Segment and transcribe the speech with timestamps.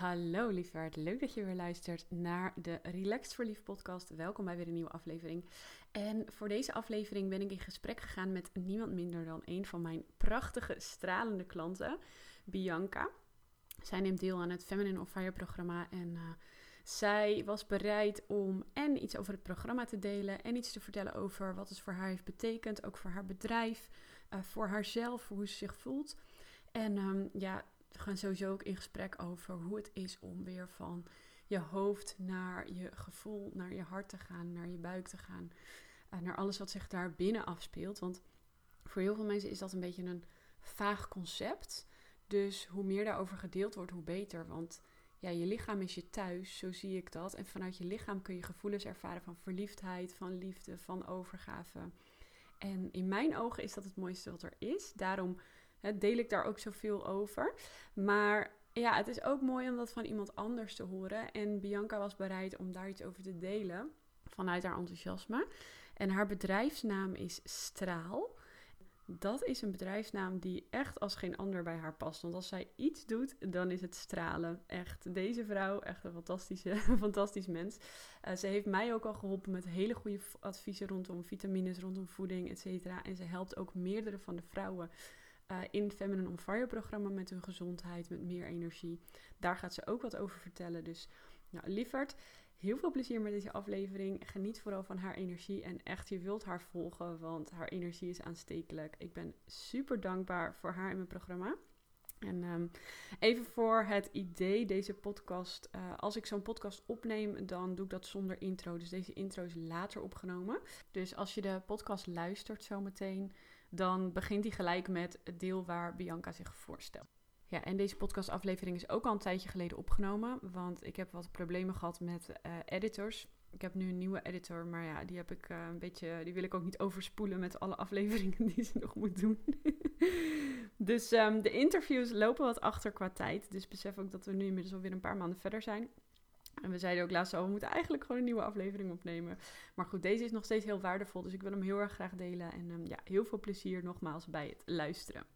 [0.00, 4.14] Hallo liefhart, leuk dat je weer luistert naar de Relaxed Verliefd podcast.
[4.16, 5.44] Welkom bij weer een nieuwe aflevering.
[5.92, 9.82] En voor deze aflevering ben ik in gesprek gegaan met niemand minder dan een van
[9.82, 11.98] mijn prachtige, stralende klanten,
[12.44, 13.08] Bianca.
[13.82, 16.20] Zij neemt deel aan het Feminine on Fire programma en uh,
[16.84, 21.14] zij was bereid om en iets over het programma te delen en iets te vertellen
[21.14, 23.90] over wat het voor haar heeft betekend, ook voor haar bedrijf,
[24.34, 26.16] uh, voor haarzelf, hoe ze zich voelt.
[26.72, 30.68] En um, ja, we gaan sowieso ook in gesprek over hoe het is om weer
[30.68, 31.06] van
[31.46, 35.50] je hoofd naar je gevoel, naar je hart te gaan, naar je buik te gaan.
[36.14, 37.98] Uh, naar alles wat zich daar binnen afspeelt.
[37.98, 38.22] Want
[38.84, 40.24] voor heel veel mensen is dat een beetje een
[40.60, 41.86] vaag concept.
[42.26, 44.46] Dus hoe meer daarover gedeeld wordt, hoe beter.
[44.46, 44.82] Want
[45.18, 47.34] ja, je lichaam is je thuis, zo zie ik dat.
[47.34, 51.90] En vanuit je lichaam kun je gevoelens ervaren van verliefdheid, van liefde, van overgave.
[52.58, 54.92] En in mijn ogen is dat het mooiste wat er is.
[54.92, 55.36] Daarom
[55.94, 57.54] deel ik daar ook zoveel over.
[57.94, 61.30] Maar ja, het is ook mooi om dat van iemand anders te horen.
[61.30, 63.90] En Bianca was bereid om daar iets over te delen
[64.24, 65.46] vanuit haar enthousiasme.
[65.94, 68.38] En haar bedrijfsnaam is Straal.
[69.18, 72.22] Dat is een bedrijfsnaam die echt als geen ander bij haar past.
[72.22, 74.62] Want als zij iets doet, dan is het stralen.
[74.66, 77.76] Echt, deze vrouw, echt een fantastische, fantastisch mens.
[78.28, 82.50] Uh, ze heeft mij ook al geholpen met hele goede adviezen rondom vitamines, rondom voeding,
[82.50, 83.02] et cetera.
[83.02, 84.90] En ze helpt ook meerdere van de vrouwen
[85.50, 89.00] uh, in Feminine on Fire programma met hun gezondheid, met meer energie.
[89.38, 90.84] Daar gaat ze ook wat over vertellen.
[90.84, 91.08] Dus
[91.50, 92.14] nou, lieverd,
[92.56, 94.30] heel veel plezier met deze aflevering.
[94.30, 98.22] Geniet vooral van haar energie en echt, je wilt haar volgen, want haar energie is
[98.22, 98.94] aanstekelijk.
[98.98, 101.56] Ik ben super dankbaar voor haar in mijn programma.
[102.20, 102.70] En um,
[103.18, 105.68] even voor het idee, deze podcast.
[105.74, 108.76] Uh, als ik zo'n podcast opneem, dan doe ik dat zonder intro.
[108.76, 110.60] Dus deze intro is later opgenomen.
[110.90, 113.32] Dus als je de podcast luistert zometeen,
[113.70, 117.18] dan begint hij gelijk met het deel waar Bianca zich voorstelt.
[117.46, 121.32] Ja, en deze podcastaflevering is ook al een tijdje geleden opgenomen, want ik heb wat
[121.32, 123.28] problemen gehad met uh, editors.
[123.50, 126.34] Ik heb nu een nieuwe editor, maar ja, die heb ik uh, een beetje, die
[126.34, 129.38] wil ik ook niet overspoelen met alle afleveringen die ze nog moet doen.
[130.76, 133.50] dus um, de interviews lopen wat achter qua tijd.
[133.50, 135.88] Dus besef ook dat we nu inmiddels alweer een paar maanden verder zijn.
[136.62, 139.38] En we zeiden ook laatst al, we moeten eigenlijk gewoon een nieuwe aflevering opnemen.
[139.74, 142.14] Maar goed, deze is nog steeds heel waardevol, dus ik wil hem heel erg graag
[142.14, 142.52] delen.
[142.52, 145.26] En um, ja, heel veel plezier nogmaals bij het luisteren.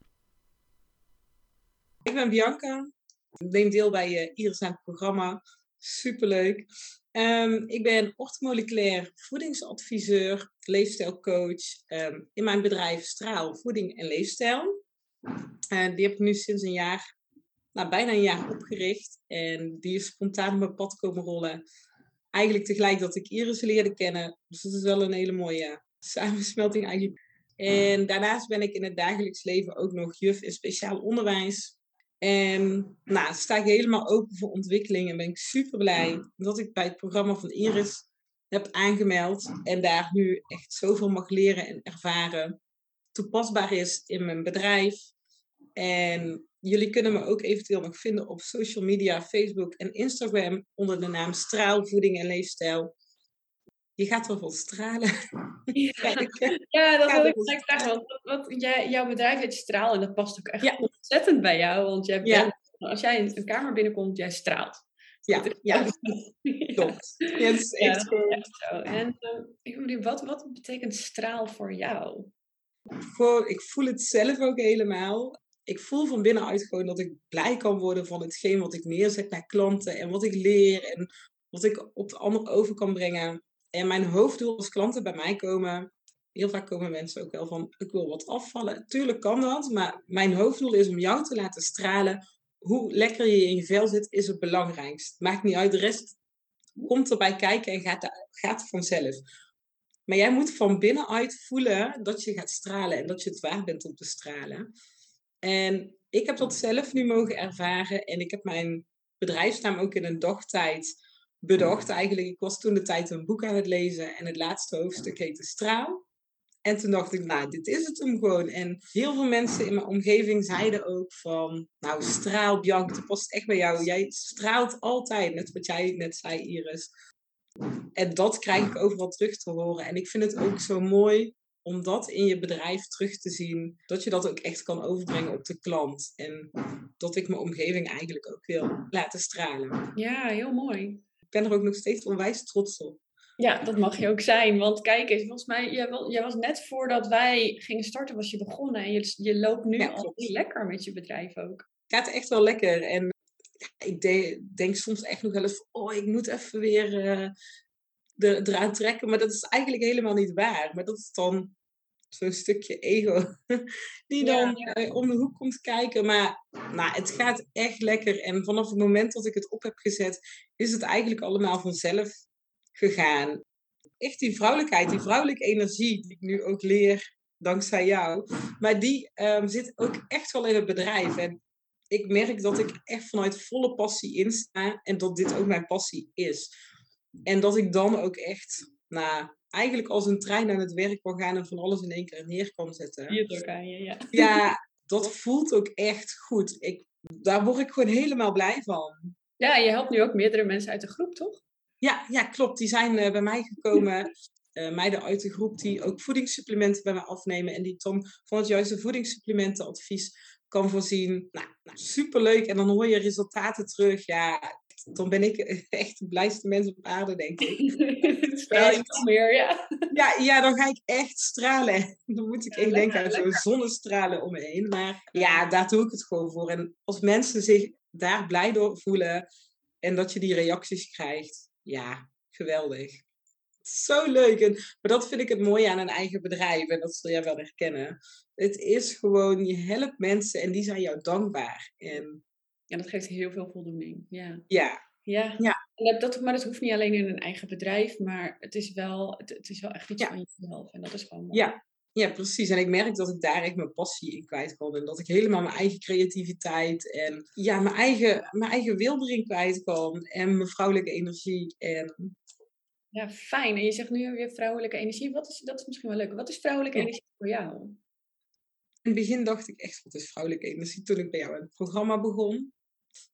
[2.03, 2.91] Ik ben Bianca.
[3.31, 5.43] Ik neem deel bij uh, Iris het programma.
[5.79, 6.67] Superleuk.
[7.13, 14.85] Um, ik ben orthomoleculair voedingsadviseur, leefstijlcoach um, in mijn bedrijf Straal Voeding en Leefstijl.
[15.73, 17.17] Uh, die heb ik nu sinds een jaar
[17.75, 19.21] nou, bijna een jaar opgericht.
[19.27, 21.63] En die is spontaan op mijn pad komen rollen.
[22.31, 24.39] Eigenlijk tegelijk dat ik Iris leerde kennen.
[24.49, 27.23] Dus dat is wel een hele mooie samensmelting eigenlijk.
[27.57, 31.79] En daarnaast ben ik in het dagelijks leven ook nog juf in speciaal onderwijs.
[32.19, 36.73] En nou, sta ik helemaal open voor ontwikkeling en ben ik super blij dat ik
[36.73, 38.09] bij het programma van Iris
[38.49, 39.53] heb aangemeld.
[39.63, 42.61] En daar nu echt zoveel mag leren en ervaren.
[43.13, 45.13] Toepasbaar is in mijn bedrijf.
[45.73, 51.01] En jullie kunnen me ook eventueel nog vinden op social media, Facebook en Instagram onder
[51.01, 52.95] de naam Straalvoeding en Leefstijl.
[53.95, 55.11] Je gaat wel van stralen.
[55.73, 56.15] Ja,
[56.69, 57.89] ja dat wil ik gelijk vragen.
[57.89, 60.77] Want wat, jij, jouw bedrijf heet Straal en dat past ook echt ja.
[60.77, 61.85] ontzettend bij jou.
[61.85, 64.85] Want jij bent, als jij in een kamer binnenkomt, jij straalt.
[65.21, 65.87] Ja, ja.
[66.75, 67.15] klopt.
[67.17, 68.77] Ja, dat is echt, ja, echt zo.
[68.77, 69.17] En
[69.63, 72.25] uh, wat, wat betekent straal voor jou?
[72.83, 77.57] Voor, ik voel het zelf ook helemaal ik voel van binnenuit gewoon dat ik blij
[77.57, 81.11] kan worden van hetgeen wat ik neerzet naar klanten en wat ik leer en
[81.49, 83.45] wat ik op de ander over kan brengen.
[83.71, 85.93] En mijn hoofddoel als klanten bij mij komen,
[86.33, 88.87] heel vaak komen mensen ook wel van, ik wil wat afvallen.
[88.87, 92.27] Tuurlijk kan dat, maar mijn hoofddoel is om jou te laten stralen.
[92.59, 95.21] Hoe lekker je in je vel zit, is het belangrijkst.
[95.21, 96.17] Maakt niet uit, de rest
[96.87, 99.17] komt erbij kijken en gaat, gaat vanzelf.
[100.05, 103.65] Maar jij moet van binnenuit voelen dat je gaat stralen en dat je het waard
[103.65, 104.73] bent om te stralen.
[105.45, 108.05] En ik heb dat zelf nu mogen ervaren.
[108.05, 108.87] En ik heb mijn
[109.19, 110.95] bedrijfsnaam ook in een dagtijd
[111.39, 111.89] bedacht.
[111.89, 114.17] Eigenlijk, ik was toen de tijd een boek aan het lezen.
[114.17, 116.07] En het laatste hoofdstuk heette Straal.
[116.61, 118.49] En toen dacht ik, nou, dit is het hem gewoon.
[118.49, 121.69] En heel veel mensen in mijn omgeving zeiden ook van...
[121.79, 123.85] Nou, straal, Bianca, dat past echt bij jou.
[123.85, 126.91] Jij straalt altijd, net wat jij net zei, Iris.
[127.93, 129.87] En dat krijg ik overal terug te horen.
[129.87, 131.35] En ik vind het ook zo mooi
[131.65, 135.33] om dat in je bedrijf terug te zien, dat je dat ook echt kan overbrengen
[135.33, 136.13] op de klant.
[136.17, 136.51] En
[136.97, 139.93] dat ik mijn omgeving eigenlijk ook wil laten stralen.
[139.95, 140.89] Ja, heel mooi.
[141.21, 142.99] Ik ben er ook nog steeds onwijs trots op.
[143.37, 144.59] Ja, dat mag je ook zijn.
[144.59, 145.71] Want kijk eens, volgens mij,
[146.09, 148.83] jij, was net voordat wij gingen starten, was je begonnen.
[148.83, 151.71] En je, je loopt nu al lekker met je bedrijf ook.
[151.87, 152.83] Het gaat echt wel lekker.
[152.83, 153.13] En
[153.85, 154.01] ik
[154.57, 157.29] denk soms echt nog wel eens, oh, ik moet even weer uh,
[158.15, 159.09] de, eraan trekken.
[159.09, 160.71] Maar dat is eigenlijk helemaal niet waar.
[160.73, 161.55] Maar dat is dan
[162.09, 163.35] zo'n stukje ego
[164.07, 166.07] die dan eh, om de hoek komt kijken.
[166.07, 168.21] Maar nou, het gaat echt lekker.
[168.21, 170.19] En vanaf het moment dat ik het op heb gezet,
[170.57, 172.13] is het eigenlijk allemaal vanzelf
[172.73, 173.43] gegaan.
[173.97, 178.29] Echt die vrouwelijkheid, die vrouwelijke energie die ik nu ook leer dankzij jou.
[178.59, 181.17] Maar die um, zit ook echt wel in het bedrijf.
[181.17, 181.43] En
[181.87, 186.11] ik merk dat ik echt vanuit volle passie insta en dat dit ook mijn passie
[186.15, 186.57] is.
[187.23, 191.21] En dat ik dan ook echt, nou, eigenlijk als een trein aan het werk kan
[191.21, 193.13] gaan en van alles in één keer neer kan zetten.
[193.13, 193.99] Hier ook aan je, ja.
[194.11, 196.57] Ja, dat voelt ook echt goed.
[196.59, 199.15] Ik, daar word ik gewoon helemaal blij van.
[199.37, 201.43] Ja, je helpt nu ook meerdere mensen uit de groep, toch?
[201.79, 202.59] Ja, ja klopt.
[202.59, 204.13] Die zijn uh, bij mij gekomen.
[204.53, 207.55] Uh, meiden uit de groep die ook voedingssupplementen bij mij afnemen.
[207.55, 210.17] En die dan van het juiste voedingssupplementenadvies
[210.49, 211.29] kan voorzien.
[211.31, 212.47] Nou, nou, superleuk.
[212.47, 214.07] En dan hoor je resultaten terug.
[214.07, 214.41] Ja,
[214.93, 215.37] dan ben ik
[215.69, 217.71] echt de blijste mens op aarde, denk ik.
[218.39, 219.69] Straal je nog meer, ja.
[219.93, 220.15] ja.
[220.19, 221.99] Ja, dan ga ik echt stralen.
[222.07, 224.69] Dan moet ik echt denken aan zo'n zonnestralen om me heen.
[224.69, 226.51] Maar ja, daar doe ik het gewoon voor.
[226.51, 229.27] En als mensen zich daar blij door voelen
[229.79, 233.03] en dat je die reacties krijgt, ja, geweldig.
[233.63, 234.41] Zo leuk.
[234.41, 236.69] En, maar dat vind ik het mooie aan een eigen bedrijf.
[236.69, 237.99] En dat zul jij wel herkennen.
[238.35, 241.73] Het is gewoon, je helpt mensen en die zijn jou dankbaar.
[241.77, 242.25] En
[242.67, 244.07] ja, dat geeft heel veel voldoening.
[244.09, 244.41] Ja.
[244.47, 244.93] Ja.
[245.05, 245.35] Ja.
[245.39, 245.69] ja.
[245.75, 249.15] En dat, maar dat hoeft niet alleen in een eigen bedrijf, maar het is wel,
[249.19, 250.09] het, het is wel echt iets ja.
[250.09, 250.73] van jezelf.
[250.73, 251.39] En dat is gewoon mooi.
[251.39, 251.65] Ja.
[251.93, 252.51] ja, precies.
[252.51, 254.77] En ik merk dat ik daar echt mijn passie in kwijt kan.
[254.77, 259.25] En dat ik helemaal mijn eigen creativiteit en ja, mijn eigen, mijn eigen wil erin
[259.25, 260.05] kwijt kan.
[260.05, 261.55] En mijn vrouwelijke energie.
[261.59, 262.17] En...
[262.89, 263.57] Ja, fijn.
[263.57, 265.11] En je zegt nu weer vrouwelijke energie.
[265.11, 266.13] Wat is, dat is misschien wel leuk.
[266.13, 267.77] Wat is vrouwelijke energie voor jou?
[268.85, 270.83] In het begin dacht ik echt, wat is vrouwelijke energie?
[270.83, 272.53] Toen ik bij jou het programma begon.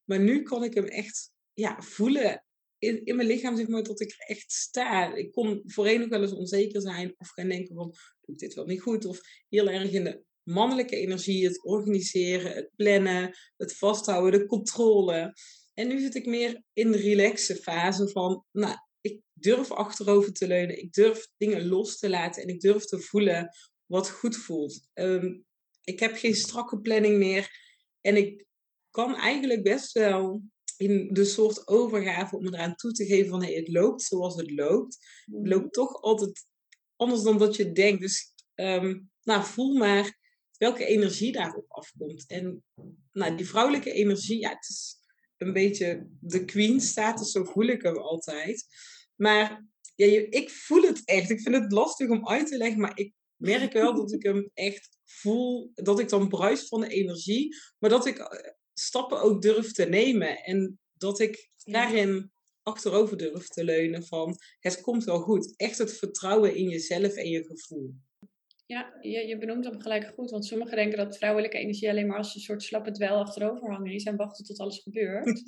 [0.05, 2.45] Maar nu kan ik hem echt ja, voelen
[2.79, 5.15] in, in mijn lichaam, zeg maar, dat ik er echt sta.
[5.15, 7.91] Ik kon voorheen nog wel eens onzeker zijn of gaan denken van,
[8.21, 9.05] doe ik dit wel niet goed?
[9.05, 15.33] Of heel erg in de mannelijke energie, het organiseren, het plannen, het vasthouden, de controle.
[15.75, 20.47] En nu zit ik meer in de relaxe fase van, nou, ik durf achterover te
[20.47, 23.49] leunen, ik durf dingen los te laten en ik durf te voelen
[23.87, 24.89] wat goed voelt.
[24.93, 25.39] Ehm,
[25.93, 27.51] ik heb geen strakke planning meer.
[28.01, 28.45] En ik
[28.91, 30.43] kan eigenlijk best wel
[30.77, 34.51] in de soort overgave om eraan toe te geven van hey, het loopt zoals het
[34.51, 34.99] loopt.
[35.25, 35.49] Het mhm.
[35.49, 36.47] loopt toch altijd
[36.97, 38.01] anders dan dat je denkt.
[38.01, 40.19] Dus um, nou, voel maar
[40.57, 42.27] welke energie daarop afkomt.
[42.27, 42.65] En
[43.13, 44.97] nou, die vrouwelijke energie, ja, het is
[45.37, 48.67] een beetje de queen status, zo voel ik hem altijd.
[49.17, 51.31] Maar ja, ik voel het echt.
[51.31, 54.51] Ik vind het lastig om uit te leggen, maar ik merk wel dat ik hem
[54.55, 59.43] echt voel, dat ik dan bruis van de energie, maar dat ik eh, stappen ook
[59.43, 65.21] durf te nemen en dat ik daarin achterover durf te leunen van het komt wel
[65.21, 65.57] goed.
[65.57, 67.95] Echt het vertrouwen in jezelf en je gevoel.
[68.67, 72.17] Ja, je, je benoemt hem gelijk goed, want sommigen denken dat vrouwelijke energie alleen maar
[72.17, 75.43] als een soort slappe dwel achterover hangen is en wachten tot alles gebeurt.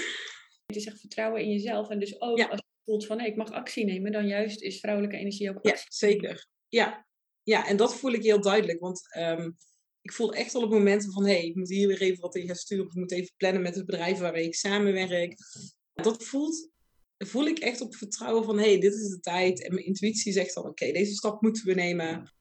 [0.66, 3.36] het is echt vertrouwen in jezelf en dus ook als je voelt van nee, ik
[3.36, 5.72] mag actie nemen, dan juist is vrouwelijke energie ook actie.
[5.72, 6.48] Ja, zeker.
[6.68, 7.05] Ja,
[7.46, 8.80] ja, en dat voel ik heel duidelijk.
[8.80, 9.50] Want ehm,
[10.02, 11.26] ik voel echt al op momenten van...
[11.26, 12.84] hé, hey, ik moet hier weer even wat in gaan sturen.
[12.84, 15.34] Of ik moet even plannen met het bedrijf waarmee ik samenwerk.
[15.94, 16.70] Dat voelt,
[17.18, 18.58] voel ik echt op vertrouwen van...
[18.58, 19.62] hé, hey, dit is de tijd.
[19.62, 20.66] En mijn intuïtie zegt dan...
[20.66, 22.34] oké, deze stap moeten we nemen.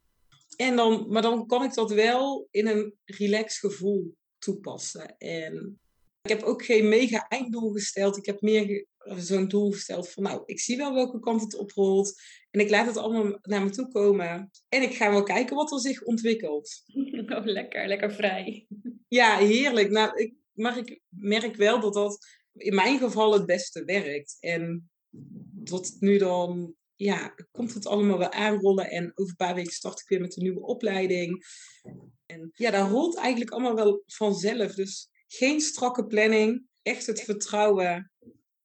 [0.56, 5.18] En dan, maar dan kan ik dat wel in een relaxed gevoel toepassen.
[5.18, 5.80] En
[6.22, 8.18] ik heb ook geen mega einddoel gesteld.
[8.18, 8.86] Ik heb meer
[9.18, 12.22] zo'n doel gesteld van, nou, ik zie wel welke kant het oprolt.
[12.52, 14.52] En ik laat het allemaal naar me toe komen.
[14.70, 16.84] En ik ga wel kijken wat er zich ontwikkelt.
[17.26, 18.68] Oh, lekker, lekker vrij.
[19.08, 19.90] Ja, heerlijk.
[19.90, 24.38] Nou, ik, maar ik merk wel dat dat in mijn geval het beste werkt.
[24.40, 24.90] En
[25.52, 28.90] dat nu dan, ja, komt het allemaal wel aanrollen.
[28.90, 31.46] En over een paar weken start ik weer met een nieuwe opleiding.
[32.26, 34.74] En ja, dat rolt eigenlijk allemaal wel vanzelf.
[34.74, 36.68] Dus geen strakke planning.
[36.82, 38.12] Echt het vertrouwen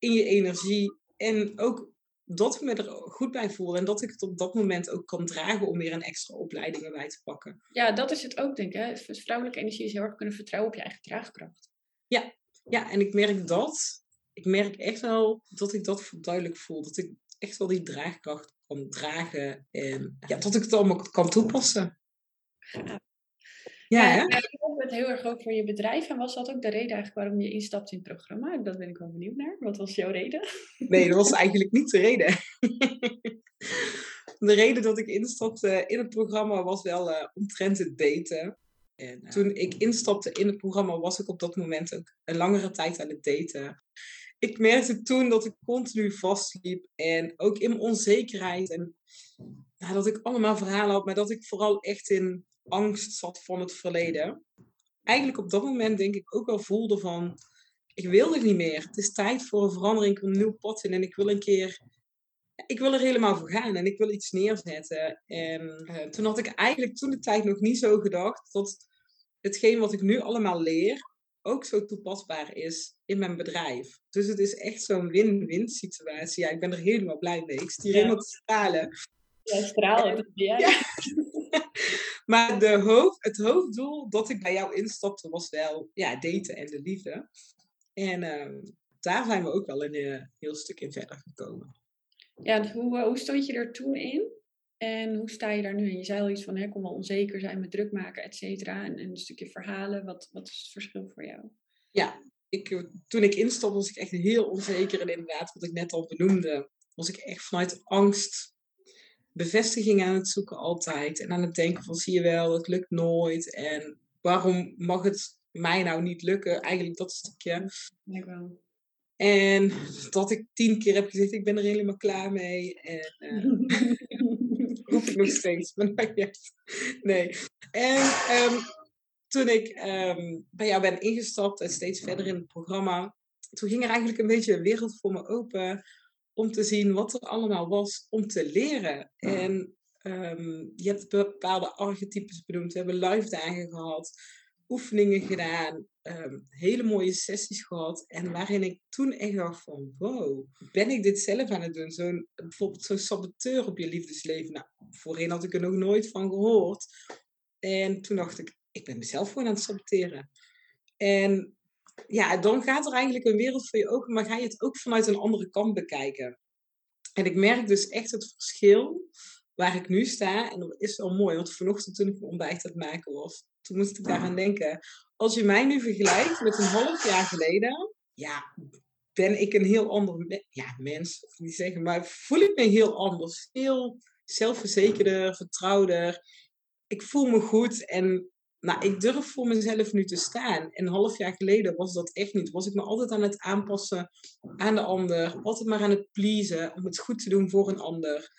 [0.01, 0.99] in je energie.
[1.17, 1.91] En ook
[2.25, 3.77] dat ik me er goed bij voel.
[3.77, 6.83] En dat ik het op dat moment ook kan dragen om weer een extra opleiding
[6.83, 7.61] erbij te pakken.
[7.69, 8.79] Ja, dat is het ook, denk ik.
[8.79, 9.15] Hè?
[9.15, 11.69] Vrouwelijke energie is heel erg kunnen vertrouwen op je eigen draagkracht.
[12.07, 14.03] Ja, ja en ik merk dat.
[14.33, 16.83] Ik merk echt wel dat ik dat duidelijk voel.
[16.83, 19.67] Dat ik echt wel die draagkracht kan dragen.
[19.71, 21.99] En ja, dat ik het allemaal kan toepassen.
[22.71, 23.01] Ja,
[23.97, 26.09] ja ik hoop het heel erg ook voor je bedrijf.
[26.09, 28.57] En was dat ook de reden eigenlijk waarom je instapt in het programma?
[28.57, 29.55] Dat ben ik wel benieuwd naar.
[29.59, 30.47] Wat was jouw reden?
[30.77, 32.35] Nee, dat was eigenlijk niet de reden.
[34.39, 38.57] De reden dat ik instapte in het programma was wel uh, omtrent het daten.
[38.95, 42.71] En toen ik instapte in het programma, was ik op dat moment ook een langere
[42.71, 43.83] tijd aan het daten.
[44.39, 48.71] Ik merkte toen dat ik continu vastliep en ook in mijn onzekerheid.
[48.71, 48.95] En
[49.77, 53.59] nou, dat ik allemaal verhalen had, maar dat ik vooral echt in angst zat van
[53.59, 54.45] het verleden.
[55.03, 57.37] Eigenlijk op dat moment denk ik ook wel voelde van,
[57.93, 58.83] ik wil het niet meer.
[58.83, 61.29] Het is tijd voor een verandering, ik wil een nieuw pad in en ik wil
[61.29, 61.79] een keer,
[62.65, 65.21] ik wil er helemaal voor gaan en ik wil iets neerzetten.
[65.25, 68.77] En uh, toen had ik eigenlijk toen de tijd nog niet zo gedacht dat
[69.39, 71.09] hetgeen wat ik nu allemaal leer,
[71.41, 73.99] ook zo toepasbaar is in mijn bedrijf.
[74.09, 76.43] Dus het is echt zo'n win-win situatie.
[76.43, 77.57] Ja, ik ben er helemaal blij mee.
[77.57, 78.89] Ik stier helemaal te stralen.
[79.43, 80.31] Ja, stralen.
[80.33, 80.57] Ja.
[80.57, 80.79] ja.
[82.31, 86.65] Maar de hoofd, het hoofddoel dat ik bij jou instapte was wel ja, daten en
[86.65, 87.29] de liefde.
[87.93, 88.61] En uh,
[88.99, 91.75] daar zijn we ook wel een uh, heel stuk in verder gekomen.
[92.43, 94.31] Ja, hoe, uh, hoe stond je er toen in?
[94.77, 95.97] En hoe sta je daar nu in?
[95.97, 98.85] Je zei al iets van, hè, kon wel onzeker zijn met druk maken, et cetera.
[98.85, 100.05] En, en, een stukje verhalen.
[100.05, 101.49] Wat, wat is het verschil voor jou?
[101.91, 105.01] Ja, ik, toen ik instapte was ik echt heel onzeker.
[105.01, 108.50] En inderdaad, wat ik net al benoemde, was ik echt vanuit angst
[109.31, 111.19] bevestiging aan het zoeken altijd.
[111.19, 113.53] En aan het denken van, zie je wel, het lukt nooit.
[113.53, 116.61] En waarom mag het mij nou niet lukken?
[116.61, 117.71] Eigenlijk dat stukje.
[118.05, 118.59] Ik wel.
[119.15, 119.71] En
[120.09, 122.81] dat ik tien keer heb gezegd, ik ben er helemaal klaar mee.
[122.81, 123.95] En uh,
[124.91, 125.75] roep ik nog steeds.
[125.75, 126.13] Maar
[127.01, 127.37] nee.
[127.71, 128.01] En
[128.43, 128.59] um,
[129.27, 133.15] toen ik um, bij jou ben ingestapt en steeds verder in het programma,
[133.49, 135.83] toen ging er eigenlijk een beetje een wereld voor me open
[136.41, 139.11] om te zien wat er allemaal was om te leren.
[139.17, 142.73] En um, je hebt bepaalde archetypes benoemd.
[142.73, 144.11] We hebben live dagen gehad,
[144.67, 148.03] oefeningen gedaan, um, hele mooie sessies gehad.
[148.07, 151.91] En waarin ik toen echt dacht van, wow, ben ik dit zelf aan het doen?
[151.91, 154.53] Zo'n, bijvoorbeeld zo'n saboteur op je liefdesleven.
[154.53, 156.85] Nou, voorheen had ik er nog nooit van gehoord.
[157.59, 160.29] En toen dacht ik, ik ben mezelf gewoon aan het saboteren.
[160.97, 161.55] En
[162.07, 164.77] ja, dan gaat er eigenlijk een wereld voor je open, maar ga je het ook
[164.77, 166.39] vanuit een andere kant bekijken.
[167.13, 169.09] En ik merk dus echt het verschil
[169.55, 170.51] waar ik nu sta.
[170.51, 173.43] En dat is wel mooi, want vanochtend toen ik mijn ontbijt aan het maken was,
[173.61, 174.79] toen moest ik daaraan denken.
[175.15, 178.43] Als je mij nu vergelijkt met een half jaar geleden, ja,
[179.13, 182.97] ben ik een heel ander ja, mens, of niet zeggen, maar voel ik me heel
[182.97, 183.49] anders.
[183.51, 186.19] Veel zelfverzekerder, vertrouwder.
[186.87, 188.30] Ik voel me goed en
[188.61, 190.71] nou, ik durf voor mezelf nu te staan.
[190.71, 192.49] En een half jaar geleden was dat echt niet.
[192.51, 194.09] Was ik me altijd aan het aanpassen
[194.55, 195.39] aan de ander.
[195.43, 198.31] Altijd maar aan het pleasen om het goed te doen voor een ander.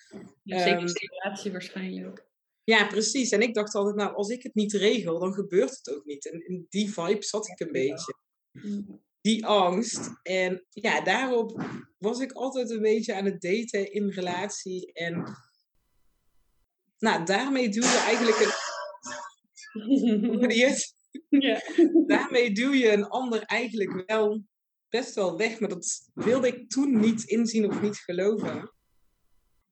[0.43, 2.27] Ja, zeker um, situatie waarschijnlijk.
[2.65, 3.31] Ja, precies.
[3.31, 6.31] En ik dacht altijd, nou, als ik het niet regel, dan gebeurt het ook niet.
[6.31, 8.15] En in die vibe zat ik een beetje.
[9.21, 10.11] Die angst.
[10.23, 11.65] En ja, daarop
[11.99, 14.93] was ik altijd een beetje aan het daten in relatie.
[14.93, 15.37] En
[16.99, 18.62] nou, daarmee doe je eigenlijk een
[21.29, 21.63] ja.
[22.07, 24.45] Daarmee duw je een ander eigenlijk wel
[24.89, 25.61] best wel weg.
[25.61, 28.73] Maar dat wilde ik toen niet inzien of niet geloven.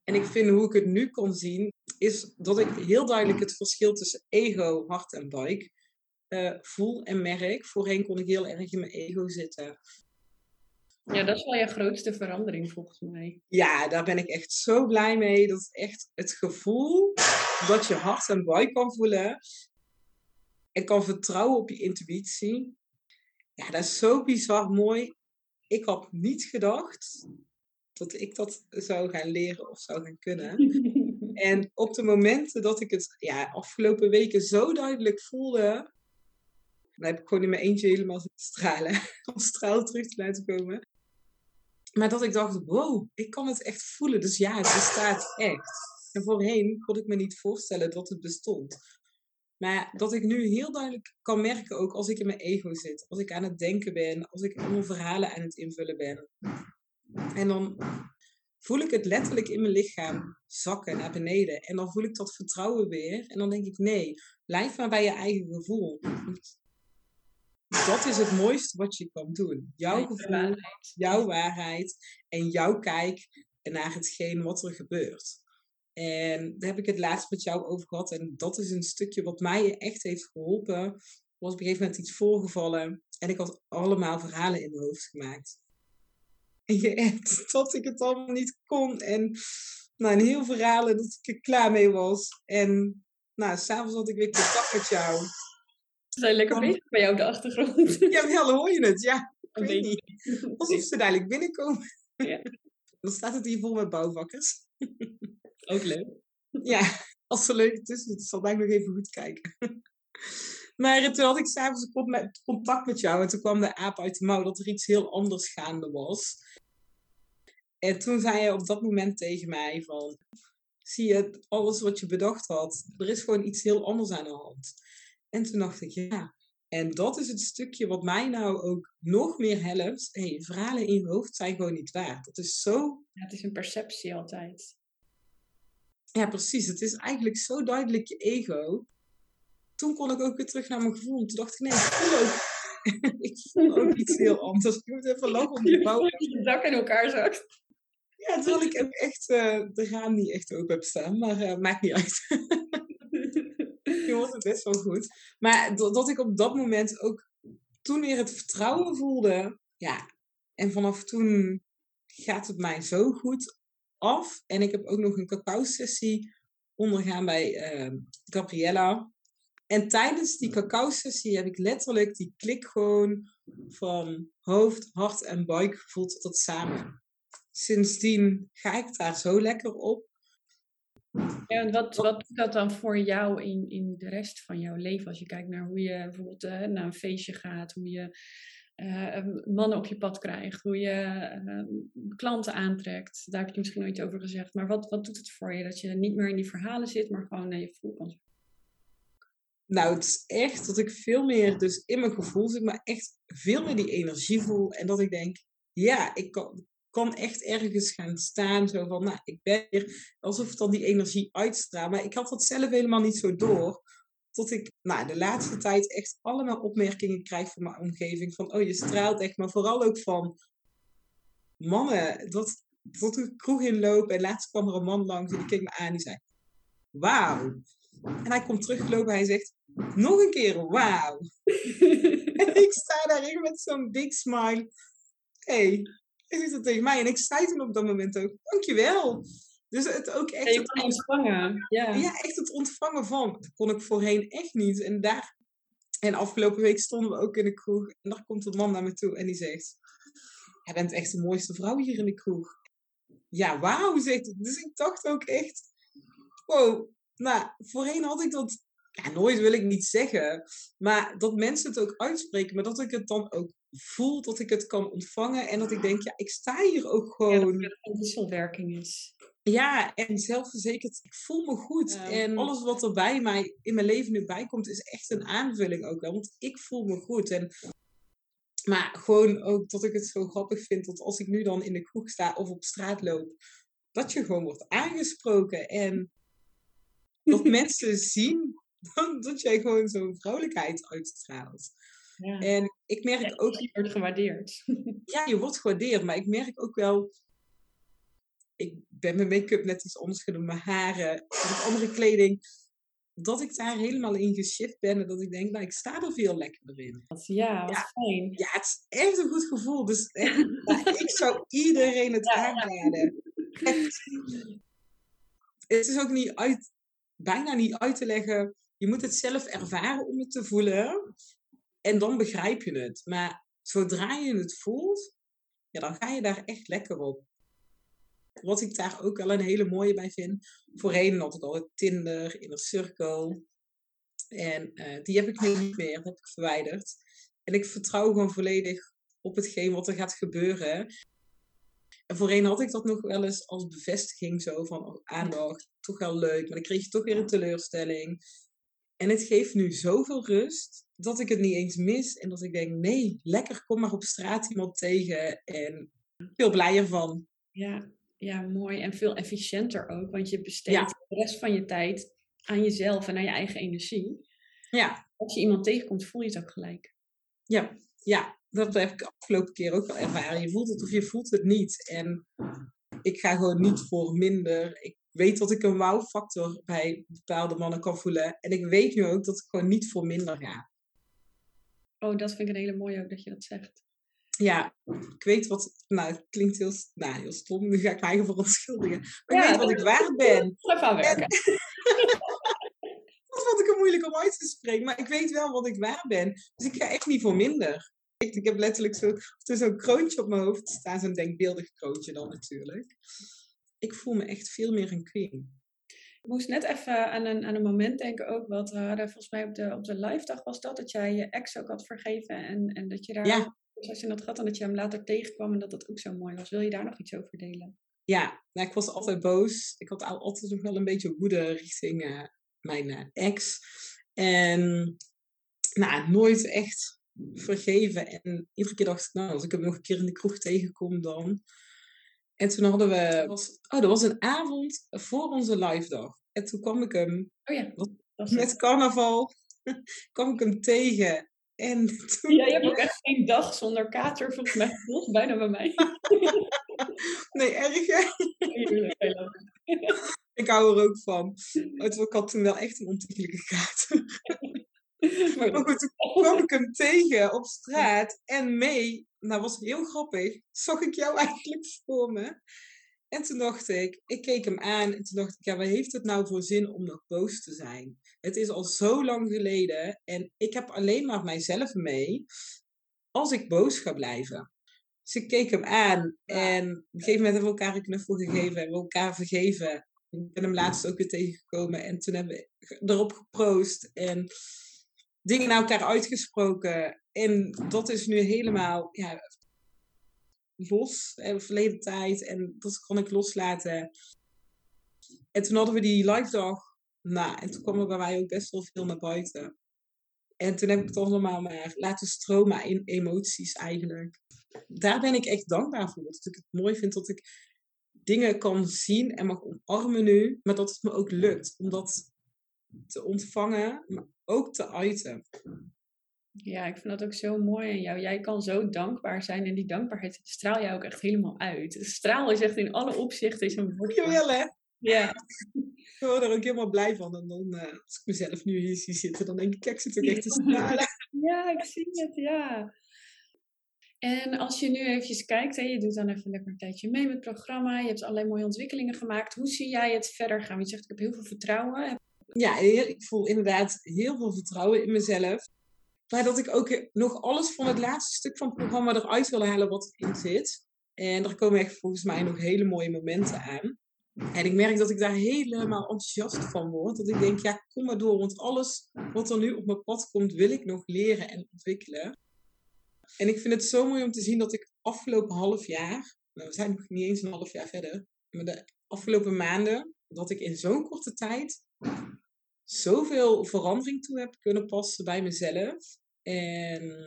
[0.05, 3.57] En ik vind hoe ik het nu kon zien, is dat ik heel duidelijk het
[3.57, 5.71] verschil tussen ego, hart en buik
[6.31, 7.65] uh, voel en merk.
[7.65, 9.79] Voorheen kon ik heel erg in mijn ego zitten.
[11.05, 13.41] Ja, dat is wel je grootste verandering volgens mij.
[13.49, 15.47] Ja, daar ben ik echt zo blij mee.
[15.47, 17.15] Dat is echt het gevoel
[17.69, 19.39] dat je hart en buik kan voelen
[20.73, 22.77] en kan vertrouwen op je intuïtie.
[23.55, 25.15] Ja, dat is zo bizar mooi.
[25.67, 27.27] Ik had niet gedacht
[27.93, 30.57] dat ik dat zou gaan leren of zou gaan kunnen.
[31.35, 35.93] en op de momenten dat ik het ja, afgelopen weken zo duidelijk voelde,
[36.95, 39.01] dan heb ik gewoon in mijn eentje helemaal zitten stralen.
[39.35, 40.89] Om straal terug te laten komen.
[41.93, 44.21] Maar dat ik dacht, wow, ik kan het echt voelen.
[44.21, 45.71] Dus ja, het bestaat echt.
[46.13, 49.00] En voorheen kon ik me niet voorstellen dat het bestond.
[49.61, 53.05] Maar dat ik nu heel duidelijk kan merken, ook als ik in mijn ego zit,
[53.09, 56.29] als ik aan het denken ben, als ik mijn verhalen aan het invullen ben.
[57.35, 57.77] En dan
[58.59, 61.61] voel ik het letterlijk in mijn lichaam zakken naar beneden.
[61.61, 63.27] En dan voel ik dat vertrouwen weer.
[63.27, 64.15] En dan denk ik, nee,
[64.45, 66.01] blijf maar bij je eigen gevoel.
[67.69, 69.73] Dat is het mooiste wat je kan doen.
[69.77, 70.55] Jouw gevoel,
[70.95, 71.97] jouw waarheid
[72.29, 73.29] en jouw kijk
[73.63, 75.41] naar hetgeen wat er gebeurt.
[76.01, 78.13] En daar heb ik het laatst met jou over gehad.
[78.13, 80.75] En dat is een stukje wat mij echt heeft geholpen.
[80.75, 80.93] Er
[81.39, 83.03] was op een gegeven moment iets voorgevallen.
[83.19, 85.59] En ik had allemaal verhalen in mijn hoofd gemaakt.
[86.65, 89.01] En je echt dat ik het allemaal niet kon.
[89.01, 89.39] En
[89.97, 92.29] nou, een heel verhalen dat ik er klaar mee was.
[92.45, 93.05] En
[93.35, 95.19] nou, s'avonds had ik weer contact met jou.
[96.09, 97.97] Ze zijn lekker bezig bij jou op de achtergrond.
[98.15, 99.03] Ja, wel hoor je het.
[99.03, 100.03] Ja, ik weet niet.
[100.57, 101.87] Alsof ze dadelijk binnenkomen.
[102.17, 102.43] Ja.
[103.01, 104.67] Dan staat het hier vol met bouwvakkers.
[105.61, 106.09] Ook leuk.
[106.51, 109.55] Ja, als ze leuk tussen zit, zal ik nog even goed kijken.
[110.77, 111.89] Maar toen had ik s'avonds
[112.45, 115.13] contact met jou en toen kwam de aap uit de mouw dat er iets heel
[115.13, 116.37] anders gaande was.
[117.79, 120.19] En toen zei je op dat moment tegen mij van,
[120.83, 124.31] zie je, alles wat je bedacht had, er is gewoon iets heel anders aan de
[124.31, 124.75] hand.
[125.29, 126.35] En toen dacht ik, ja.
[126.69, 130.09] En dat is het stukje wat mij nou ook nog meer helpt.
[130.13, 132.23] Hey, verhalen in je hoofd zijn gewoon niet waar.
[132.23, 133.05] Dat is zo...
[133.13, 134.77] Ja, het is een perceptie altijd.
[136.13, 136.67] Ja, precies.
[136.67, 138.87] Het is eigenlijk zo duidelijk je ego.
[139.75, 141.27] Toen kon ik ook weer terug naar mijn gevoel.
[141.27, 142.33] Toen dacht ik, nee, ik voel ook,
[143.31, 144.77] ik voel ook iets heel anders.
[144.77, 146.05] Ik moet even lachen om die bouw.
[146.05, 147.45] Je dak in elkaar zakt.
[148.17, 151.19] Ja, terwijl ik ook echt uh, de raam niet echt open heb staan.
[151.19, 152.27] Maar uh, maakt niet uit.
[154.07, 155.09] je hoort het best wel goed.
[155.39, 157.29] Maar dat ik op dat moment ook
[157.83, 159.59] toen weer het vertrouwen voelde.
[159.77, 160.11] Ja,
[160.55, 161.63] en vanaf toen
[162.07, 163.60] gaat het mij zo goed
[164.01, 164.43] af.
[164.47, 166.35] En ik heb ook nog een cacao-sessie
[166.75, 167.93] ondergaan bij uh,
[168.25, 169.13] Gabriella.
[169.67, 173.29] En tijdens die cacao-sessie heb ik letterlijk die klik gewoon
[173.69, 177.03] van hoofd, hart en buik gevoeld tot samen.
[177.51, 180.09] Sindsdien ga ik daar zo lekker op.
[181.47, 184.75] Ja, en wat, wat doet dat dan voor jou in, in de rest van jouw
[184.75, 185.07] leven?
[185.07, 188.17] Als je kijkt naar hoe je bijvoorbeeld uh, naar een feestje gaat, hoe je
[188.81, 193.23] uh, mannen op je pad krijgt, hoe je uh, klanten aantrekt.
[193.27, 194.55] Daar heb je misschien nog iets over gezegd.
[194.55, 197.11] Maar wat, wat doet het voor je dat je niet meer in die verhalen zit,
[197.11, 198.17] maar gewoon naar je gevoel
[199.67, 203.19] Nou, het is echt dat ik veel meer dus in mijn gevoel zit, maar echt
[203.27, 204.73] veel meer die energie voel.
[204.73, 205.37] En dat ik denk,
[205.73, 208.69] ja, ik kan, kan echt ergens gaan staan.
[208.69, 210.17] Zo van, nou, ik ben hier.
[210.21, 211.91] Alsof het dan die energie uitstraalt.
[211.91, 213.83] Maar ik had dat zelf helemaal niet zo door.
[214.31, 218.35] Tot ik nou, de laatste tijd echt allemaal opmerkingen krijg van mijn omgeving.
[218.35, 219.37] Van, oh, je straalt echt.
[219.37, 220.39] Maar vooral ook van
[221.57, 222.31] mannen.
[222.31, 225.63] Dat, dat ik kroeg inlopen en laatst kwam er een man langs en die keek
[225.63, 226.19] me aan en die zei...
[226.91, 227.63] Wauw.
[228.03, 229.53] En hij komt teruggelopen en hij zegt...
[229.95, 231.19] Nog een keer, wauw.
[232.43, 234.71] en ik sta daarin met zo'n big smile.
[235.39, 235.83] hey,
[236.27, 237.01] hij zegt dat tegen mij.
[237.01, 239.25] En ik zei toen op dat moment ook, dankjewel.
[239.71, 240.55] Dus het ook echt...
[240.55, 241.67] Ja, het ontvangen.
[241.69, 241.95] Ja.
[241.95, 243.33] ja, echt het ontvangen van.
[243.33, 244.81] Dat kon ik voorheen echt niet.
[244.83, 245.37] En daar...
[246.01, 247.89] En afgelopen week stonden we ook in de kroeg.
[247.89, 249.79] En daar komt een man naar me toe en die zegt...
[250.65, 252.49] Jij bent echt de mooiste vrouw hier in de kroeg.
[253.29, 255.63] Ja, wauw, zegt Dus ik dacht ook echt...
[256.47, 258.59] Wow, nou, voorheen had ik dat...
[258.91, 260.43] Ja, nooit wil ik niet zeggen.
[260.79, 262.55] Maar dat mensen het ook uitspreken.
[262.55, 265.49] Maar dat ik het dan ook voel dat ik het kan ontvangen.
[265.49, 267.33] En dat ik denk, ja, ik sta hier ook gewoon.
[267.33, 269.15] Ja, dat het een wisselwerking is.
[269.43, 271.95] Ja, en zelfverzekerd, ik voel me goed.
[271.95, 275.25] En alles wat er bij mij in mijn leven nu bij komt, is echt een
[275.25, 276.13] aanvulling ook wel.
[276.13, 277.31] Want ik voel me goed.
[277.31, 277.55] En,
[278.65, 281.73] maar gewoon ook dat ik het zo grappig vind dat als ik nu dan in
[281.73, 283.33] de kroeg sta of op straat loop,
[283.93, 285.69] dat je gewoon wordt aangesproken.
[285.69, 286.11] En
[287.23, 288.55] dat mensen zien
[289.21, 291.71] dat jij gewoon zo'n vrouwelijkheid uitstraalt.
[292.17, 292.39] Ja.
[292.39, 293.55] En ik merk ook...
[293.55, 294.63] Je wordt gewaardeerd.
[295.05, 296.03] Ja, je wordt gewaardeerd.
[296.03, 297.13] Maar ik merk ook wel...
[298.57, 300.45] Ik ben mijn make-up net iets anders gedaan.
[300.45, 302.59] Mijn haren, met andere kleding.
[303.15, 305.01] Dat ik daar helemaal in geshift ben.
[305.01, 307.05] En dat ik denk, nou, ik sta er veel lekkerder in.
[307.23, 308.33] Ja, wat fijn.
[308.33, 309.85] Ja, het is echt een goed gevoel.
[309.85, 310.09] Dus
[311.05, 313.23] ik zou iedereen het aanraden.
[315.67, 316.71] Het is ook niet uit,
[317.17, 318.55] bijna niet uit te leggen.
[318.77, 321.15] Je moet het zelf ervaren om het te voelen.
[321.81, 323.01] En dan begrijp je het.
[323.05, 325.15] Maar zodra je het voelt,
[325.71, 327.25] ja, dan ga je daar echt lekker op.
[328.33, 330.47] Wat ik daar ook wel een hele mooie bij vind.
[330.75, 333.43] Voorheen had ik al Tinder, Inner Circle.
[334.29, 336.95] En uh, die heb ik nu niet meer, dat heb ik verwijderd.
[337.45, 340.87] En ik vertrouw gewoon volledig op hetgeen wat er gaat gebeuren.
[342.07, 345.99] En voorheen had ik dat nog wel eens als bevestiging zo van oh, aandacht, toch
[345.99, 346.43] wel leuk.
[346.43, 348.23] Maar dan kreeg je toch weer een teleurstelling.
[348.97, 352.15] En het geeft nu zoveel rust dat ik het niet eens mis.
[352.15, 355.43] En dat ik denk, nee, lekker, kom maar op straat iemand tegen.
[355.45, 357.27] En veel blijer van.
[357.51, 357.91] Ja,
[358.21, 358.81] ja, mooi.
[358.81, 360.11] En veel efficiënter ook.
[360.11, 364.29] Want je besteedt de rest van je tijd aan jezelf en aan je eigen energie.
[364.71, 365.09] Ja.
[365.17, 366.95] Als je iemand tegenkomt, voel je het ook gelijk.
[367.45, 368.39] Ja, ja.
[368.51, 370.41] Dat heb ik de afgelopen keer ook wel ervaren.
[370.41, 371.89] Je voelt het of je voelt het niet.
[371.89, 372.27] En
[373.03, 374.83] ik ga gewoon niet voor minder.
[374.83, 378.39] Ik weet dat ik een wow-factor bij bepaalde mannen kan voelen.
[378.41, 380.71] En ik weet nu ook dat ik gewoon niet voor minder ga.
[381.99, 383.83] Oh, dat vind ik een hele mooie ook dat je dat zegt.
[384.43, 384.75] Ja,
[385.15, 385.85] ik weet wat.
[385.89, 387.69] Nou, het klinkt heel, nou, heel stom.
[387.69, 389.01] Nu ga ik mij eigen verontschuldigen.
[389.27, 390.57] Maar ik weet wat ik waard ben.
[390.59, 391.27] Even aan werken.
[393.29, 394.85] dat vond ik het moeilijk om uit te spreken.
[394.85, 396.33] Maar ik weet wel wat ik waard ben.
[396.57, 397.93] Dus ik ga echt niet voor minder.
[398.17, 401.01] Ik heb letterlijk zo'n zo kroontje op mijn hoofd staan.
[401.01, 402.97] Zo'n denkbeeldig kroontje dan natuurlijk
[403.81, 405.59] ik voel me echt veel meer een queen.
[406.23, 409.31] Ik moest net even aan een, aan een moment denken ook, wat we hadden volgens
[409.31, 411.87] mij op de, op de live dag was dat, dat jij je ex ook had
[411.87, 413.57] vergeven en, en dat je daar, Ja.
[413.89, 416.13] Als je dat gehad en dat je hem later tegenkwam en dat dat ook zo
[416.13, 416.51] mooi was.
[416.51, 417.79] Wil je daar nog iets over delen?
[418.05, 419.75] Ja, nou, ik was altijd boos.
[419.79, 422.23] Ik had al- altijd nog wel een beetje woede richting eh,
[422.61, 423.59] mijn eh, ex.
[424.13, 424.97] En
[425.73, 427.01] nou, nooit echt
[427.35, 428.07] vergeven.
[428.07, 430.39] En iedere keer dacht ik, nou, als ik hem nog een keer in de kroeg
[430.39, 431.43] tegenkom, dan.
[432.35, 436.19] En toen hadden we, was, oh, dat was een avond voor onze live dag.
[436.33, 437.73] En toen kwam ik hem Oh ja,
[438.31, 439.33] met carnaval,
[440.13, 441.30] kwam ik hem tegen.
[441.61, 444.67] En toen, Ja, je hebt ook echt geen dag zonder kater volgens mij.
[445.01, 445.75] Is bijna bij mij.
[447.39, 448.03] nee, erg hè?
[450.35, 451.35] Ik hou er ook van.
[451.77, 454.05] Ik had toen wel echt een ontiegelijke kater.
[455.37, 459.85] Maar Maar goed, toen kwam ik hem tegen op straat en mee, nou was heel
[459.85, 462.41] grappig, zag ik jou eigenlijk voor me.
[463.11, 465.93] En toen dacht ik, ik keek hem aan en toen dacht ik, ja, wat heeft
[465.93, 467.99] het nou voor zin om nog boos te zijn?
[468.21, 472.25] Het is al zo lang geleden en ik heb alleen maar mijzelf mee
[473.11, 474.53] als ik boos ga blijven.
[475.03, 478.15] Dus ik keek hem aan en op een gegeven moment hebben we elkaar een knuffel
[478.15, 479.87] gegeven en we elkaar vergeven.
[480.11, 484.27] Ik ben hem laatst ook weer tegengekomen en toen hebben we erop geproost en
[485.23, 487.03] dingen naar elkaar uitgesproken.
[487.13, 489.21] En dat is nu helemaal ja,
[490.69, 492.25] los, hè, verleden tijd.
[492.25, 493.91] En dat kon ik loslaten.
[495.31, 496.63] En toen hadden we die live dag.
[497.01, 499.57] Nou, en toen kwam er bij mij ook best wel veel naar buiten.
[500.37, 504.19] En toen heb ik het allemaal maar laten stromen in emoties eigenlijk.
[504.67, 506.03] Daar ben ik echt dankbaar voor.
[506.03, 507.23] Dat ik het mooi vind dat ik
[507.91, 510.41] dingen kan zien en mag omarmen nu.
[510.43, 512.13] Maar dat het me ook lukt om dat
[512.87, 515.25] te ontvangen, maar ook te uiten.
[516.33, 518.01] Ja, ik vind dat ook zo mooi aan jou.
[518.01, 521.79] Jij kan zo dankbaar zijn en die dankbaarheid straal jij ook echt helemaal uit.
[521.81, 523.97] Straal is echt in alle opzichten is een woord.
[523.97, 524.45] Dankjewel hè.
[524.79, 525.13] Ja,
[526.01, 527.17] Ik word er ook helemaal blij van.
[527.17, 529.81] En dan, eh, als ik mezelf nu hier zie zitten, dan denk ik, kijk, ik
[529.81, 530.87] zit ook echt te stralen.
[531.11, 532.75] ja, ik zie het, ja.
[533.99, 537.03] En als je nu eventjes kijkt, hè, je doet dan even lekker een tijdje mee
[537.03, 539.35] met het programma, je hebt allerlei mooie ontwikkelingen gemaakt.
[539.35, 540.57] Hoe zie jij het verder gaan?
[540.57, 542.01] Want je zegt, ik heb heel veel vertrouwen.
[542.33, 545.49] Ja, ik voel inderdaad heel veel vertrouwen in mezelf.
[546.11, 549.45] Maar dat ik ook nog alles van het laatste stuk van het programma eruit wil
[549.45, 550.65] halen wat erin zit.
[550.95, 553.79] En er komen echt volgens mij nog hele mooie momenten aan.
[554.35, 556.97] En ik merk dat ik daar helemaal enthousiast van word.
[556.97, 558.19] Dat ik denk, ja, kom maar door.
[558.19, 562.19] Want alles wat er nu op mijn pad komt, wil ik nog leren en ontwikkelen.
[563.17, 566.49] En ik vind het zo mooi om te zien dat ik afgelopen half jaar, nou,
[566.49, 570.41] we zijn nog niet eens een half jaar verder, maar de afgelopen maanden, dat ik
[570.41, 571.63] in zo'n korte tijd
[572.71, 575.97] zoveel verandering toe heb kunnen passen bij mezelf.
[576.23, 577.07] En,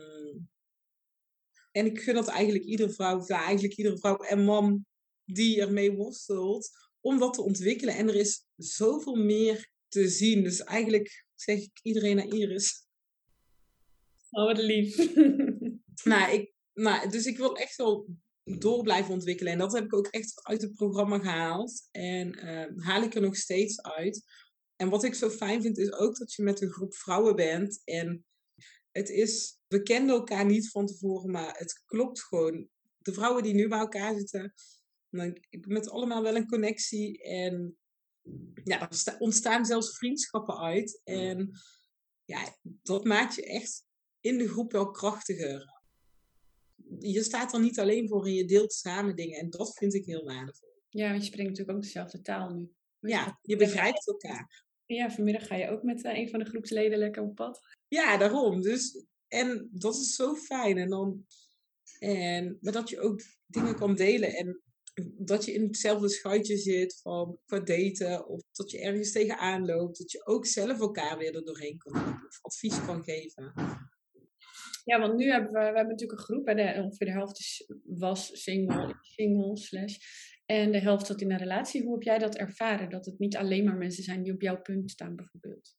[1.70, 4.86] en ik gun dat eigenlijk iedere vrouw, ja, eigenlijk iedere vrouw en man
[5.24, 7.96] die ermee worstelt, om dat te ontwikkelen.
[7.96, 10.42] En er is zoveel meer te zien.
[10.42, 12.86] Dus eigenlijk zeg ik iedereen naar Iris.
[14.30, 14.96] Oh, wat lief.
[16.04, 18.06] Nou, ik, nou, dus ik wil echt wel
[18.44, 19.52] door blijven ontwikkelen.
[19.52, 21.88] En dat heb ik ook echt uit het programma gehaald.
[21.90, 24.24] En eh, haal ik er nog steeds uit.
[24.76, 27.80] En wat ik zo fijn vind, is ook dat je met een groep vrouwen bent.
[27.84, 28.24] En
[28.90, 32.68] het is, we kenden elkaar niet van tevoren, maar het klopt gewoon.
[32.98, 34.54] De vrouwen die nu bij elkaar zitten,
[35.50, 37.22] ik met allemaal wel een connectie.
[37.22, 37.76] En
[38.64, 41.00] ja, er sta- ontstaan zelfs vriendschappen uit.
[41.04, 41.50] En
[42.24, 43.84] ja, dat maakt je echt
[44.20, 45.82] in de groep wel krachtiger.
[46.98, 49.38] Je staat er niet alleen voor en je deelt samen dingen.
[49.38, 50.82] En dat vind ik heel waardevol.
[50.88, 52.72] Ja, want je spreekt natuurlijk ook dezelfde taal nu.
[53.00, 54.63] Ja, je begrijpt elkaar.
[54.86, 57.60] Ja, vanmiddag ga je ook met eh, een van de groepsleden lekker op pad.
[57.88, 58.60] Ja, daarom.
[58.60, 60.78] Dus, en dat is zo fijn.
[60.78, 61.26] En dan,
[61.98, 64.34] en, maar dat je ook dingen kan delen.
[64.34, 64.60] En
[65.18, 68.26] dat je in hetzelfde schuitje zit van qua daten.
[68.26, 69.98] Of dat je ergens tegenaan loopt.
[69.98, 72.26] Dat je ook zelf elkaar weer er doorheen kan helpen.
[72.26, 73.52] Of advies kan geven.
[74.84, 77.38] Ja, want nu hebben we, we hebben natuurlijk een groep, hè, de, ongeveer de helft
[77.38, 79.96] is, was single, single slash,
[80.46, 81.82] en de helft zat in een relatie.
[81.82, 82.90] Hoe heb jij dat ervaren?
[82.90, 85.76] Dat het niet alleen maar mensen zijn die op jouw punt staan, bijvoorbeeld.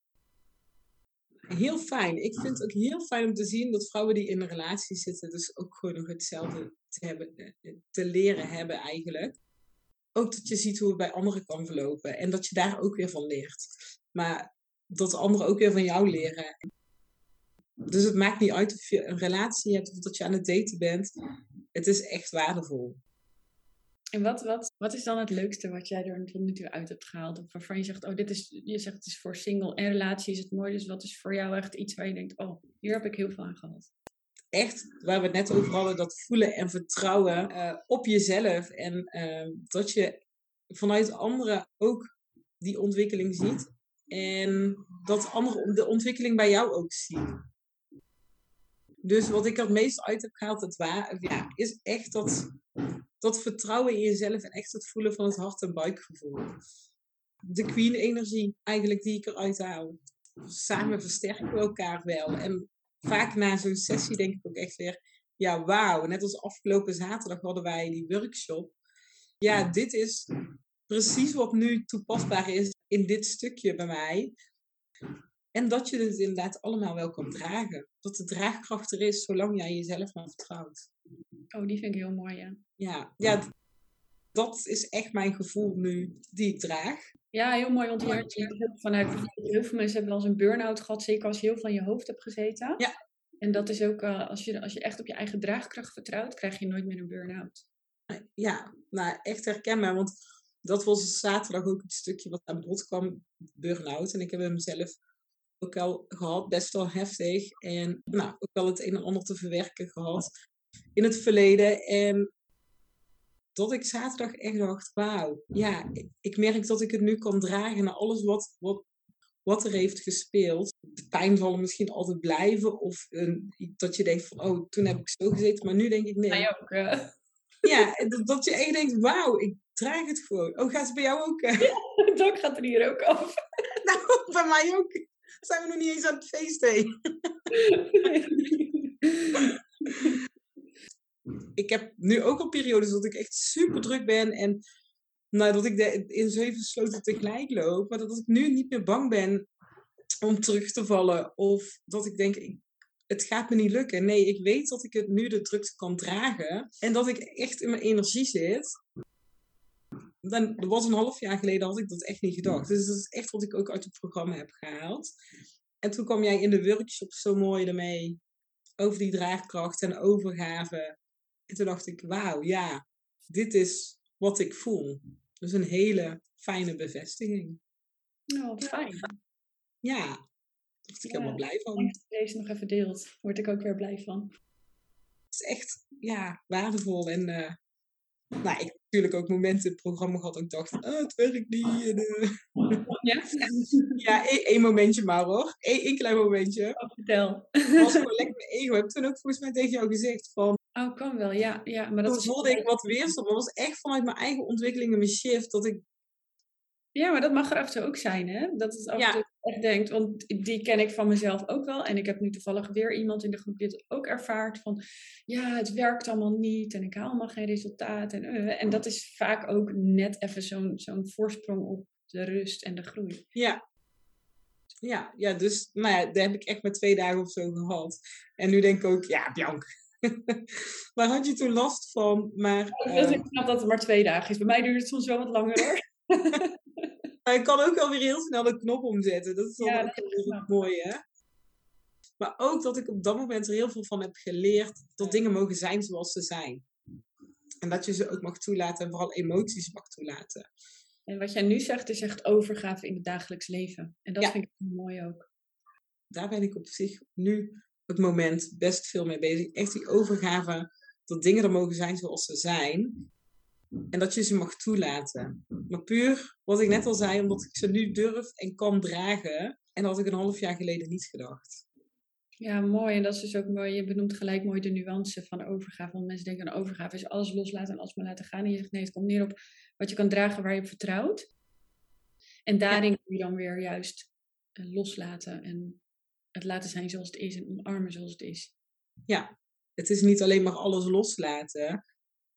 [1.47, 2.23] Heel fijn.
[2.23, 4.95] Ik vind het ook heel fijn om te zien dat vrouwen die in een relatie
[4.95, 9.37] zitten, dus ook gewoon nog hetzelfde te, hebben, eh, te leren hebben eigenlijk.
[10.11, 12.95] Ook dat je ziet hoe het bij anderen kan verlopen en dat je daar ook
[12.95, 13.67] weer van leert.
[14.11, 16.57] Maar dat anderen ook weer van jou leren.
[17.73, 20.45] Dus het maakt niet uit of je een relatie hebt of dat je aan het
[20.45, 21.11] daten bent.
[21.71, 22.95] Het is echt waardevol.
[24.15, 27.05] En wat, wat, wat is dan het leukste wat jij er tot nu uit hebt
[27.05, 27.39] gehaald?
[27.39, 30.33] Of waarvan je zegt, oh, dit is, je zegt het is voor single en relatie
[30.33, 30.71] is het mooi.
[30.71, 33.31] Dus wat is voor jou echt iets waar je denkt, oh, hier heb ik heel
[33.31, 33.91] veel aan gehad.
[34.49, 38.69] echt, waar we het net over hadden, dat voelen en vertrouwen eh, op jezelf.
[38.69, 40.25] En eh, dat je
[40.67, 42.17] vanuit anderen ook
[42.57, 43.73] die ontwikkeling ziet.
[44.07, 47.53] En dat anderen de ontwikkeling bij jou ook zien.
[49.05, 52.51] Dus wat ik er het meest uit heb gehaald, het waar, ja, is echt dat,
[53.19, 56.39] dat vertrouwen in jezelf en echt het voelen van het hart- en buikgevoel.
[57.39, 59.97] De queen-energie eigenlijk die ik eruit haal.
[60.45, 62.27] Samen versterken we elkaar wel.
[62.27, 64.99] En vaak na zo'n sessie denk ik ook echt weer,
[65.35, 66.05] ja wauw.
[66.05, 68.73] Net als afgelopen zaterdag hadden wij die workshop.
[69.37, 70.29] Ja, dit is
[70.85, 74.33] precies wat nu toepasbaar is in dit stukje bij mij.
[75.55, 77.87] En dat je het inderdaad allemaal wel kan dragen.
[77.99, 80.89] Dat de draagkracht er is, zolang jij jezelf maar vertrouwt.
[81.55, 82.55] Oh, die vind ik heel mooi, ja.
[82.75, 83.47] Ja, ja
[84.31, 86.99] dat is echt mijn gevoel nu, die ik draag.
[87.29, 91.03] Ja, heel mooi, want hier, vanuit heel veel mensen hebben wel eens een burn-out gehad,
[91.03, 92.75] zeker als je heel veel in je hoofd hebt gezeten.
[92.77, 93.07] Ja.
[93.39, 96.33] En dat is ook, uh, als, je, als je echt op je eigen draagkracht vertrouwt,
[96.33, 97.65] krijg je nooit meer een burn-out.
[98.33, 100.11] Ja, nou echt herkenbaar, want
[100.61, 104.13] dat was zaterdag ook het stukje wat aan bod kwam, burn-out.
[104.13, 104.97] En ik heb hem zelf
[105.59, 107.51] ook al gehad, best wel heftig.
[107.51, 110.31] En nou, ook wel het een en ander te verwerken gehad
[110.93, 111.81] in het verleden.
[111.81, 112.31] En
[113.53, 115.91] dat ik zaterdag echt dacht, wauw, ja,
[116.21, 118.83] ik merk dat ik het nu kan dragen naar alles wat, wat,
[119.43, 120.73] wat er heeft gespeeld.
[120.79, 122.79] De pijn zal misschien altijd blijven.
[122.79, 126.05] Of een, dat je denkt van, oh, toen heb ik zo gezeten, maar nu denk
[126.05, 126.39] ik nee.
[126.39, 127.07] Ja, ook, uh...
[127.71, 130.59] ja dat je echt denkt, wauw, ik draag het gewoon.
[130.59, 131.41] Oh, gaat het bij jou ook?
[131.41, 131.59] Uh...
[131.59, 131.73] Ja,
[132.05, 133.33] het dak gaat er hier ook af.
[133.83, 133.99] nou,
[134.31, 135.07] bij mij ook.
[135.39, 136.99] Zijn we nog niet eens aan het feesten?
[141.53, 144.59] ik heb nu ook al periodes dat ik echt super druk ben en
[145.29, 148.83] nou, dat ik de, in zeven sloten tegelijk loop, maar dat ik nu niet meer
[148.83, 149.47] bang ben
[150.19, 152.57] om terug te vallen of dat ik denk, ik,
[153.05, 154.05] het gaat me niet lukken.
[154.05, 157.61] Nee, ik weet dat ik het nu de drukte kan dragen en dat ik echt
[157.61, 158.83] in mijn energie zit.
[160.29, 162.67] Dan, dat was een half jaar geleden, had ik dat echt niet gedacht.
[162.67, 165.13] Dus dat is echt wat ik ook uit het programma heb gehaald.
[165.79, 168.19] En toen kwam jij in de workshop zo mooi ermee
[168.75, 170.97] over die draagkracht en overgave.
[171.45, 172.87] En toen dacht ik, wauw, ja,
[173.27, 175.01] dit is wat ik voel.
[175.33, 177.59] Dus een hele fijne bevestiging.
[178.35, 178.99] Oh, fijn.
[179.79, 180.27] Ja, daar
[180.85, 181.75] word ik ja, helemaal blij van.
[181.75, 184.29] Als je deze nog even deelt, word ik ook weer blij van.
[185.25, 187.09] Het is echt, ja, waardevol.
[187.09, 187.53] En uh,
[188.43, 191.49] nou, ik natuurlijk ook momenten in het programma gehad dat ik dacht, oh, het werkt
[191.49, 191.63] niet.
[191.63, 192.29] En, uh...
[193.01, 193.21] Ja?
[194.07, 195.55] ja, één, één, momentje maar hoor.
[195.59, 196.67] Eén, één klein momentje.
[196.67, 197.47] Oh, vertel.
[197.51, 198.73] Het was gewoon lekker mijn ego.
[198.73, 201.61] Ik heb toen ook volgens mij tegen jou gezegd van, Oh, kan wel, ja.
[201.63, 203.27] ja maar dat toen voelde ik wat weerstand.
[203.27, 205.51] Maar dat was echt vanuit mijn eigen ontwikkeling en mijn shift.
[205.51, 205.81] Dat ik...
[206.91, 208.47] Ja, maar dat mag er af en toe ook zijn, hè?
[208.55, 209.89] Dat het af en toe echt denkt.
[209.89, 211.85] Want die ken ik van mezelf ook wel.
[211.85, 214.57] En ik heb nu toevallig weer iemand in de groep die het ook ervaart.
[214.57, 214.81] Van,
[215.25, 216.73] ja, het werkt allemaal niet.
[216.73, 218.13] En ik haal allemaal geen resultaat.
[218.13, 222.63] En, uh, en dat is vaak ook net even zo'n zo'n voorsprong op de rust
[222.63, 223.25] en de groei.
[223.29, 223.67] Ja,
[224.79, 227.99] ja, ja, dus nou ja, daar heb ik echt maar twee dagen of zo gehad.
[228.35, 229.67] En nu denk ik ook, ja, Bianca,
[230.93, 232.31] Waar had je toen last van?
[232.35, 232.67] Maar.
[232.67, 234.37] Ik snap dat het maar twee dagen is.
[234.37, 235.79] Bij mij duurt het soms wel wat langer hoor.
[237.25, 239.35] maar je kan ook wel weer heel snel de knop omzetten.
[239.35, 239.93] Dat is wel ja,
[240.35, 240.97] ook mooi hè?
[242.17, 245.31] Maar ook dat ik op dat moment er heel veel van heb geleerd dat dingen
[245.31, 246.65] mogen zijn zoals ze zijn.
[247.59, 250.51] En dat je ze ook mag toelaten en vooral emoties mag toelaten.
[251.03, 253.97] En wat jij nu zegt, is echt overgave in het dagelijks leven.
[254.01, 254.31] En dat ja.
[254.31, 255.29] vind ik mooi ook.
[256.07, 259.51] Daar ben ik op zich nu het moment best veel mee bezig.
[259.51, 260.71] Echt die overgave
[261.05, 263.11] dat dingen er mogen zijn zoals ze zijn.
[263.89, 265.45] En dat je ze mag toelaten.
[265.67, 269.59] Maar puur, wat ik net al zei, omdat ik ze nu durf en kan dragen.
[269.73, 271.67] En dat had ik een half jaar geleden niet gedacht.
[272.29, 272.95] Ja, mooi.
[272.95, 273.73] En dat is dus ook mooi.
[273.73, 275.91] Je benoemt gelijk mooi de nuance van overgave.
[275.91, 278.45] Want mensen denken aan overgave is alles loslaten en alles maar laten gaan.
[278.45, 279.39] En je zegt nee, het komt neer op
[279.77, 281.33] wat je kan dragen waar je op vertrouwt.
[282.43, 282.97] En daarin ja.
[283.03, 284.11] kun je dan weer juist
[284.51, 285.81] eh, loslaten en
[286.31, 288.55] het laten zijn zoals het is en omarmen zoals het is.
[289.05, 289.39] Ja,
[289.73, 291.85] het is niet alleen maar alles loslaten.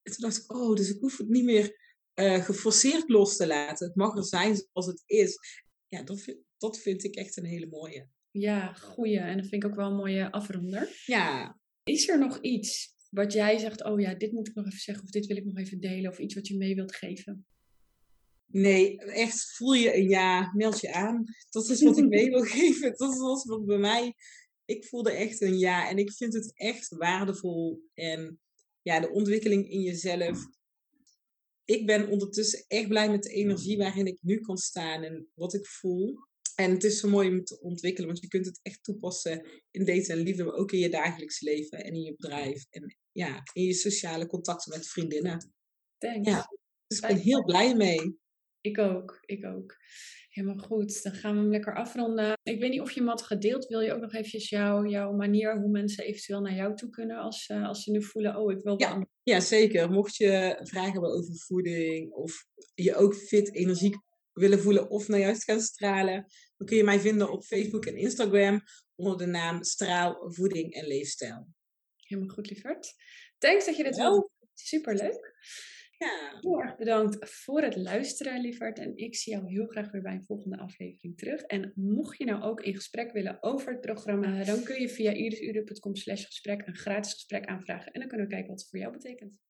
[0.09, 1.77] En toen dacht ik, oh, dus ik hoef het niet meer
[2.15, 3.87] uh, geforceerd los te laten.
[3.87, 5.39] Het mag er zijn zoals het is.
[5.89, 8.09] Ja, dat vind, dat vind ik echt een hele mooie.
[8.31, 9.19] Ja, goeie.
[9.19, 11.03] En dat vind ik ook wel een mooie afronder.
[11.07, 11.59] Ja.
[11.83, 15.05] Is er nog iets wat jij zegt, oh ja, dit moet ik nog even zeggen
[15.05, 17.47] of dit wil ik nog even delen of iets wat je mee wilt geven?
[18.47, 21.25] Nee, echt voel je een ja, meld je aan.
[21.51, 22.95] Dat is wat ik mee wil geven.
[22.97, 24.15] Dat was wat bij mij.
[24.65, 25.89] Ik voelde echt een ja.
[25.89, 27.83] En ik vind het echt waardevol.
[27.95, 28.41] En
[28.89, 30.47] ja, de ontwikkeling in jezelf.
[31.65, 35.55] Ik ben ondertussen echt blij met de energie waarin ik nu kan staan en wat
[35.55, 36.17] ik voel.
[36.55, 39.85] En het is zo mooi om te ontwikkelen, want je kunt het echt toepassen in
[39.85, 42.67] daten en liefde, maar ook in je dagelijks leven en in je bedrijf.
[42.71, 45.53] En ja, in je sociale contacten met vriendinnen.
[45.99, 46.29] Thanks.
[46.29, 46.49] Ja,
[46.87, 48.19] dus ik ben heel blij mee.
[48.61, 49.77] Ik ook, ik ook.
[50.39, 52.33] Helemaal goed, dan gaan we hem lekker afronden.
[52.43, 53.67] Ik weet niet of je hem had gedeeld.
[53.67, 57.17] Wil je ook nog eventjes jouw, jouw manier hoe mensen eventueel naar jou toe kunnen
[57.17, 59.91] als, uh, als ze nu voelen, oh, ik wil ja, ja, zeker.
[59.91, 63.97] Mocht je vragen hebben over voeding of je ook fit, energiek
[64.33, 67.97] willen voelen of nou juist gaan stralen, dan kun je mij vinden op Facebook en
[67.97, 68.63] Instagram
[68.95, 71.47] onder de naam Straal Voeding en Leefstijl.
[71.97, 72.95] Helemaal goed, lieverd.
[73.39, 74.31] Thanks dat je dit wel.
[74.55, 75.37] Superleuk.
[75.99, 76.39] Ja.
[76.41, 78.79] Heel erg bedankt voor het luisteren, lieverd.
[78.79, 81.43] En ik zie jou heel graag weer bij een volgende aflevering terug.
[81.43, 85.13] En mocht je nou ook in gesprek willen over het programma, dan kun je via
[85.13, 87.93] irisure.com slash gesprek een gratis gesprek aanvragen.
[87.93, 89.39] En dan kunnen we kijken wat het voor jou betekent.